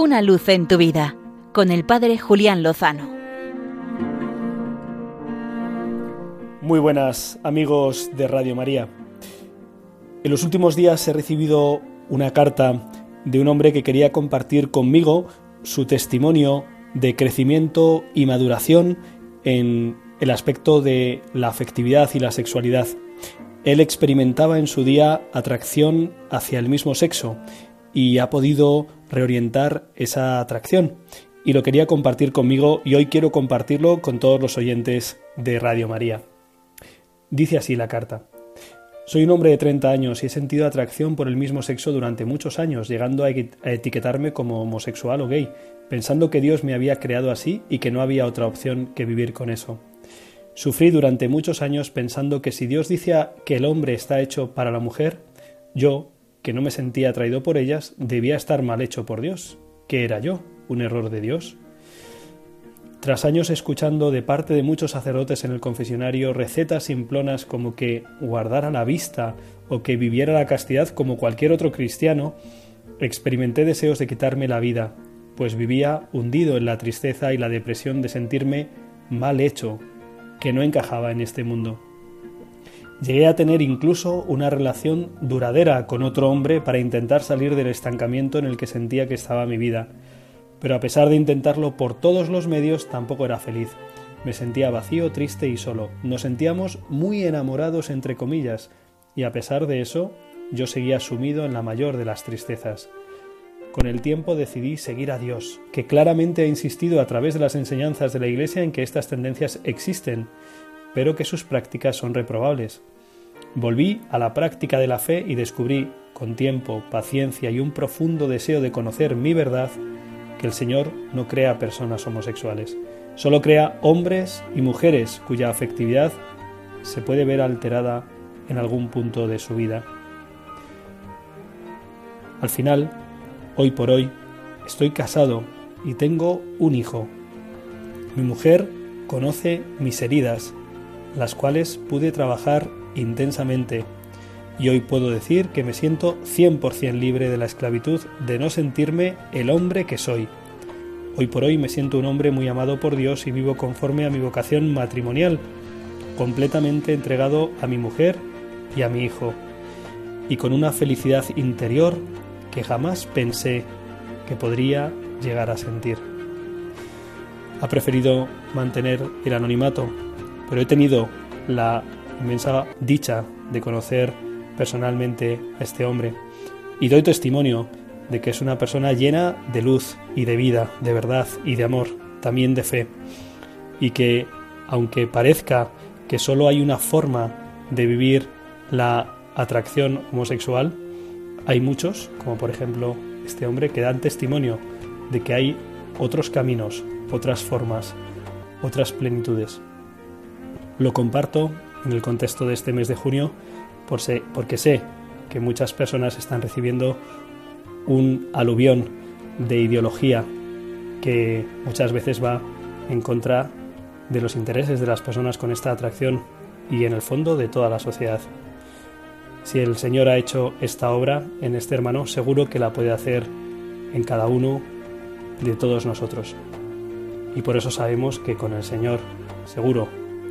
Una 0.00 0.22
luz 0.22 0.48
en 0.48 0.68
tu 0.68 0.76
vida 0.76 1.16
con 1.52 1.72
el 1.72 1.84
Padre 1.84 2.18
Julián 2.18 2.62
Lozano. 2.62 3.10
Muy 6.62 6.78
buenas 6.78 7.40
amigos 7.42 8.08
de 8.16 8.28
Radio 8.28 8.54
María. 8.54 8.88
En 10.22 10.30
los 10.30 10.44
últimos 10.44 10.76
días 10.76 11.08
he 11.08 11.12
recibido 11.12 11.80
una 12.08 12.32
carta 12.32 12.88
de 13.24 13.40
un 13.40 13.48
hombre 13.48 13.72
que 13.72 13.82
quería 13.82 14.12
compartir 14.12 14.70
conmigo 14.70 15.26
su 15.64 15.84
testimonio 15.84 16.64
de 16.94 17.16
crecimiento 17.16 18.04
y 18.14 18.26
maduración 18.26 18.98
en 19.42 19.98
el 20.20 20.30
aspecto 20.30 20.80
de 20.80 21.22
la 21.34 21.48
afectividad 21.48 22.08
y 22.14 22.20
la 22.20 22.30
sexualidad. 22.30 22.86
Él 23.64 23.80
experimentaba 23.80 24.60
en 24.60 24.68
su 24.68 24.84
día 24.84 25.28
atracción 25.32 26.14
hacia 26.30 26.60
el 26.60 26.68
mismo 26.68 26.94
sexo 26.94 27.36
y 27.98 28.18
ha 28.18 28.30
podido 28.30 28.86
reorientar 29.10 29.88
esa 29.96 30.38
atracción 30.38 30.94
y 31.44 31.52
lo 31.52 31.64
quería 31.64 31.86
compartir 31.86 32.30
conmigo 32.30 32.80
y 32.84 32.94
hoy 32.94 33.06
quiero 33.06 33.32
compartirlo 33.32 34.00
con 34.00 34.20
todos 34.20 34.40
los 34.40 34.56
oyentes 34.56 35.18
de 35.36 35.58
Radio 35.58 35.88
María. 35.88 36.22
Dice 37.30 37.58
así 37.58 37.74
la 37.74 37.88
carta. 37.88 38.22
Soy 39.04 39.24
un 39.24 39.30
hombre 39.30 39.50
de 39.50 39.58
30 39.58 39.90
años 39.90 40.22
y 40.22 40.26
he 40.26 40.28
sentido 40.28 40.64
atracción 40.64 41.16
por 41.16 41.26
el 41.26 41.36
mismo 41.36 41.60
sexo 41.60 41.90
durante 41.90 42.24
muchos 42.24 42.60
años, 42.60 42.86
llegando 42.86 43.24
a 43.24 43.30
etiquetarme 43.30 44.32
como 44.32 44.62
homosexual 44.62 45.20
o 45.20 45.26
gay, 45.26 45.50
pensando 45.90 46.30
que 46.30 46.40
Dios 46.40 46.62
me 46.62 46.74
había 46.74 47.00
creado 47.00 47.32
así 47.32 47.62
y 47.68 47.80
que 47.80 47.90
no 47.90 48.00
había 48.00 48.26
otra 48.26 48.46
opción 48.46 48.92
que 48.94 49.06
vivir 49.06 49.32
con 49.32 49.50
eso. 49.50 49.80
Sufrí 50.54 50.90
durante 50.90 51.28
muchos 51.28 51.62
años 51.62 51.90
pensando 51.90 52.42
que 52.42 52.52
si 52.52 52.68
Dios 52.68 52.86
dice 52.86 53.26
que 53.44 53.56
el 53.56 53.64
hombre 53.64 53.94
está 53.94 54.20
hecho 54.20 54.54
para 54.54 54.70
la 54.70 54.78
mujer, 54.78 55.18
yo, 55.74 56.12
que 56.48 56.54
no 56.54 56.62
me 56.62 56.70
sentía 56.70 57.10
atraído 57.10 57.42
por 57.42 57.58
ellas, 57.58 57.94
debía 57.98 58.34
estar 58.34 58.62
mal 58.62 58.80
hecho 58.80 59.04
por 59.04 59.20
Dios. 59.20 59.58
¿Qué 59.86 60.02
era 60.04 60.18
yo? 60.18 60.40
¿Un 60.68 60.80
error 60.80 61.10
de 61.10 61.20
Dios? 61.20 61.58
Tras 63.00 63.26
años 63.26 63.50
escuchando 63.50 64.10
de 64.10 64.22
parte 64.22 64.54
de 64.54 64.62
muchos 64.62 64.92
sacerdotes 64.92 65.44
en 65.44 65.52
el 65.52 65.60
confesionario 65.60 66.32
recetas 66.32 66.84
simplonas 66.84 67.44
como 67.44 67.76
que 67.76 68.04
guardara 68.22 68.70
la 68.70 68.84
vista 68.84 69.36
o 69.68 69.82
que 69.82 69.98
viviera 69.98 70.32
la 70.32 70.46
castidad 70.46 70.88
como 70.88 71.18
cualquier 71.18 71.52
otro 71.52 71.70
cristiano, 71.70 72.34
experimenté 72.98 73.66
deseos 73.66 73.98
de 73.98 74.06
quitarme 74.06 74.48
la 74.48 74.58
vida, 74.58 74.96
pues 75.36 75.54
vivía 75.54 76.08
hundido 76.14 76.56
en 76.56 76.64
la 76.64 76.78
tristeza 76.78 77.34
y 77.34 77.36
la 77.36 77.50
depresión 77.50 78.00
de 78.00 78.08
sentirme 78.08 78.68
mal 79.10 79.40
hecho, 79.40 79.80
que 80.40 80.54
no 80.54 80.62
encajaba 80.62 81.10
en 81.10 81.20
este 81.20 81.44
mundo. 81.44 81.78
Llegué 83.00 83.28
a 83.28 83.36
tener 83.36 83.62
incluso 83.62 84.24
una 84.24 84.50
relación 84.50 85.10
duradera 85.20 85.86
con 85.86 86.02
otro 86.02 86.30
hombre 86.30 86.60
para 86.60 86.78
intentar 86.78 87.22
salir 87.22 87.54
del 87.54 87.68
estancamiento 87.68 88.38
en 88.38 88.44
el 88.44 88.56
que 88.56 88.66
sentía 88.66 89.06
que 89.06 89.14
estaba 89.14 89.46
mi 89.46 89.56
vida, 89.56 89.88
pero 90.58 90.74
a 90.74 90.80
pesar 90.80 91.08
de 91.08 91.14
intentarlo 91.14 91.76
por 91.76 91.94
todos 91.94 92.28
los 92.28 92.48
medios 92.48 92.88
tampoco 92.88 93.24
era 93.24 93.38
feliz. 93.38 93.70
Me 94.24 94.32
sentía 94.32 94.70
vacío, 94.70 95.12
triste 95.12 95.48
y 95.48 95.56
solo. 95.56 95.90
Nos 96.02 96.22
sentíamos 96.22 96.80
muy 96.88 97.22
enamorados 97.22 97.88
entre 97.88 98.16
comillas, 98.16 98.70
y 99.14 99.22
a 99.22 99.30
pesar 99.30 99.68
de 99.68 99.80
eso, 99.80 100.12
yo 100.50 100.66
seguía 100.66 100.98
sumido 100.98 101.44
en 101.44 101.52
la 101.52 101.62
mayor 101.62 101.98
de 101.98 102.04
las 102.04 102.24
tristezas. 102.24 102.90
Con 103.70 103.86
el 103.86 104.00
tiempo 104.00 104.34
decidí 104.34 104.76
seguir 104.76 105.12
a 105.12 105.18
Dios, 105.18 105.60
que 105.72 105.86
claramente 105.86 106.42
ha 106.42 106.46
insistido 106.46 107.00
a 107.00 107.06
través 107.06 107.34
de 107.34 107.40
las 107.40 107.54
enseñanzas 107.54 108.12
de 108.12 108.18
la 108.18 108.26
Iglesia 108.26 108.62
en 108.62 108.72
que 108.72 108.82
estas 108.82 109.06
tendencias 109.06 109.60
existen, 109.62 110.26
pero 110.94 111.16
que 111.16 111.24
sus 111.24 111.44
prácticas 111.44 111.96
son 111.96 112.14
reprobables. 112.14 112.82
Volví 113.54 114.00
a 114.10 114.18
la 114.18 114.34
práctica 114.34 114.78
de 114.78 114.86
la 114.86 114.98
fe 114.98 115.24
y 115.26 115.34
descubrí, 115.34 115.92
con 116.12 116.34
tiempo, 116.34 116.82
paciencia 116.90 117.50
y 117.50 117.60
un 117.60 117.72
profundo 117.72 118.28
deseo 118.28 118.60
de 118.60 118.72
conocer 118.72 119.14
mi 119.14 119.34
verdad, 119.34 119.70
que 120.40 120.46
el 120.46 120.52
Señor 120.52 120.92
no 121.12 121.28
crea 121.28 121.58
personas 121.58 122.06
homosexuales, 122.06 122.76
solo 123.14 123.40
crea 123.40 123.78
hombres 123.82 124.42
y 124.54 124.62
mujeres 124.62 125.22
cuya 125.26 125.50
afectividad 125.50 126.12
se 126.82 127.02
puede 127.02 127.24
ver 127.24 127.40
alterada 127.40 128.04
en 128.48 128.58
algún 128.58 128.88
punto 128.88 129.26
de 129.26 129.38
su 129.38 129.54
vida. 129.54 129.84
Al 132.40 132.48
final, 132.48 132.90
Hoy 133.60 133.72
por 133.72 133.90
hoy 133.90 134.08
estoy 134.68 134.90
casado 134.90 135.42
y 135.84 135.94
tengo 135.94 136.40
un 136.60 136.76
hijo. 136.76 137.08
Mi 138.14 138.22
mujer 138.22 138.70
conoce 139.08 139.64
mis 139.80 140.00
heridas, 140.00 140.54
las 141.16 141.34
cuales 141.34 141.78
pude 141.88 142.12
trabajar 142.12 142.68
intensamente, 142.94 143.84
y 144.58 144.68
hoy 144.68 144.80
puedo 144.80 145.10
decir 145.10 145.48
que 145.48 145.62
me 145.62 145.72
siento 145.72 146.16
100% 146.24 146.92
libre 146.92 147.28
de 147.28 147.36
la 147.36 147.44
esclavitud 147.44 148.00
de 148.26 148.38
no 148.38 148.50
sentirme 148.50 149.16
el 149.32 149.50
hombre 149.50 149.84
que 149.84 149.98
soy. 149.98 150.28
Hoy 151.16 151.26
por 151.26 151.44
hoy 151.44 151.58
me 151.58 151.68
siento 151.68 151.98
un 151.98 152.06
hombre 152.06 152.30
muy 152.30 152.48
amado 152.48 152.80
por 152.80 152.96
Dios 152.96 153.26
y 153.26 153.30
vivo 153.30 153.56
conforme 153.56 154.04
a 154.04 154.10
mi 154.10 154.18
vocación 154.18 154.72
matrimonial, 154.72 155.38
completamente 156.16 156.92
entregado 156.92 157.50
a 157.62 157.66
mi 157.66 157.78
mujer 157.78 158.16
y 158.76 158.82
a 158.82 158.88
mi 158.88 159.04
hijo, 159.04 159.32
y 160.28 160.36
con 160.36 160.52
una 160.52 160.72
felicidad 160.72 161.24
interior 161.36 161.94
que 162.50 162.64
jamás 162.64 163.06
pensé 163.06 163.64
que 164.28 164.36
podría 164.36 164.92
llegar 165.22 165.50
a 165.50 165.56
sentir. 165.56 165.98
Ha 167.60 167.68
preferido 167.68 168.28
mantener 168.54 169.00
el 169.24 169.32
anonimato, 169.32 169.88
pero 170.48 170.60
he 170.60 170.66
tenido 170.66 171.08
la 171.46 171.82
inmensa 172.20 172.66
dicha 172.80 173.24
de 173.52 173.60
conocer 173.60 174.12
personalmente 174.56 175.40
a 175.60 175.64
este 175.64 175.84
hombre 175.84 176.14
y 176.80 176.88
doy 176.88 177.02
testimonio 177.02 177.68
de 178.08 178.20
que 178.20 178.30
es 178.30 178.40
una 178.40 178.58
persona 178.58 178.92
llena 178.92 179.36
de 179.52 179.62
luz 179.62 179.96
y 180.14 180.24
de 180.24 180.36
vida, 180.36 180.70
de 180.80 180.92
verdad 180.92 181.26
y 181.44 181.56
de 181.56 181.64
amor, 181.64 181.88
también 182.20 182.54
de 182.54 182.62
fe, 182.62 182.86
y 183.80 183.90
que 183.90 184.26
aunque 184.66 185.06
parezca 185.06 185.70
que 186.08 186.18
solo 186.18 186.48
hay 186.48 186.60
una 186.60 186.78
forma 186.78 187.34
de 187.70 187.86
vivir 187.86 188.28
la 188.70 189.14
atracción 189.34 190.00
homosexual, 190.12 190.74
hay 191.46 191.60
muchos, 191.60 192.10
como 192.22 192.36
por 192.36 192.50
ejemplo 192.50 192.96
este 193.26 193.46
hombre, 193.46 193.70
que 193.70 193.80
dan 193.80 194.00
testimonio 194.00 194.58
de 195.10 195.20
que 195.20 195.34
hay 195.34 195.56
otros 195.98 196.30
caminos, 196.30 196.82
otras 197.10 197.42
formas, 197.42 197.94
otras 198.62 198.92
plenitudes. 198.92 199.60
Lo 200.78 200.92
comparto 200.92 201.50
en 201.84 201.92
el 201.92 202.02
contexto 202.02 202.46
de 202.46 202.54
este 202.54 202.72
mes 202.72 202.88
de 202.88 202.94
junio 202.94 203.32
porque 203.86 204.58
sé 204.58 204.82
que 205.30 205.40
muchas 205.40 205.72
personas 205.72 206.18
están 206.18 206.42
recibiendo 206.42 206.96
un 207.86 208.28
aluvión 208.32 208.88
de 209.38 209.58
ideología 209.58 210.24
que 211.00 211.46
muchas 211.64 211.92
veces 211.92 212.22
va 212.22 212.40
en 212.90 213.00
contra 213.00 213.50
de 214.08 214.20
los 214.20 214.36
intereses 214.36 214.80
de 214.80 214.86
las 214.86 215.02
personas 215.02 215.38
con 215.38 215.52
esta 215.52 215.70
atracción 215.70 216.22
y 216.70 216.84
en 216.84 216.92
el 216.92 217.02
fondo 217.02 217.36
de 217.36 217.48
toda 217.48 217.68
la 217.68 217.78
sociedad. 217.78 218.20
Si 219.44 219.58
el 219.60 219.76
Señor 219.76 220.08
ha 220.08 220.16
hecho 220.16 220.52
esta 220.60 220.90
obra 220.90 221.24
en 221.40 221.54
este 221.54 221.74
hermano, 221.74 222.06
seguro 222.06 222.48
que 222.50 222.58
la 222.58 222.72
puede 222.72 222.90
hacer 222.90 223.24
en 223.94 224.04
cada 224.04 224.26
uno 224.26 224.60
de 225.40 225.54
todos 225.54 225.86
nosotros. 225.86 226.34
Y 227.34 227.42
por 227.42 227.56
eso 227.56 227.70
sabemos 227.70 228.18
que 228.18 228.34
con 228.34 228.52
el 228.52 228.64
Señor, 228.64 228.98
seguro, 229.46 229.88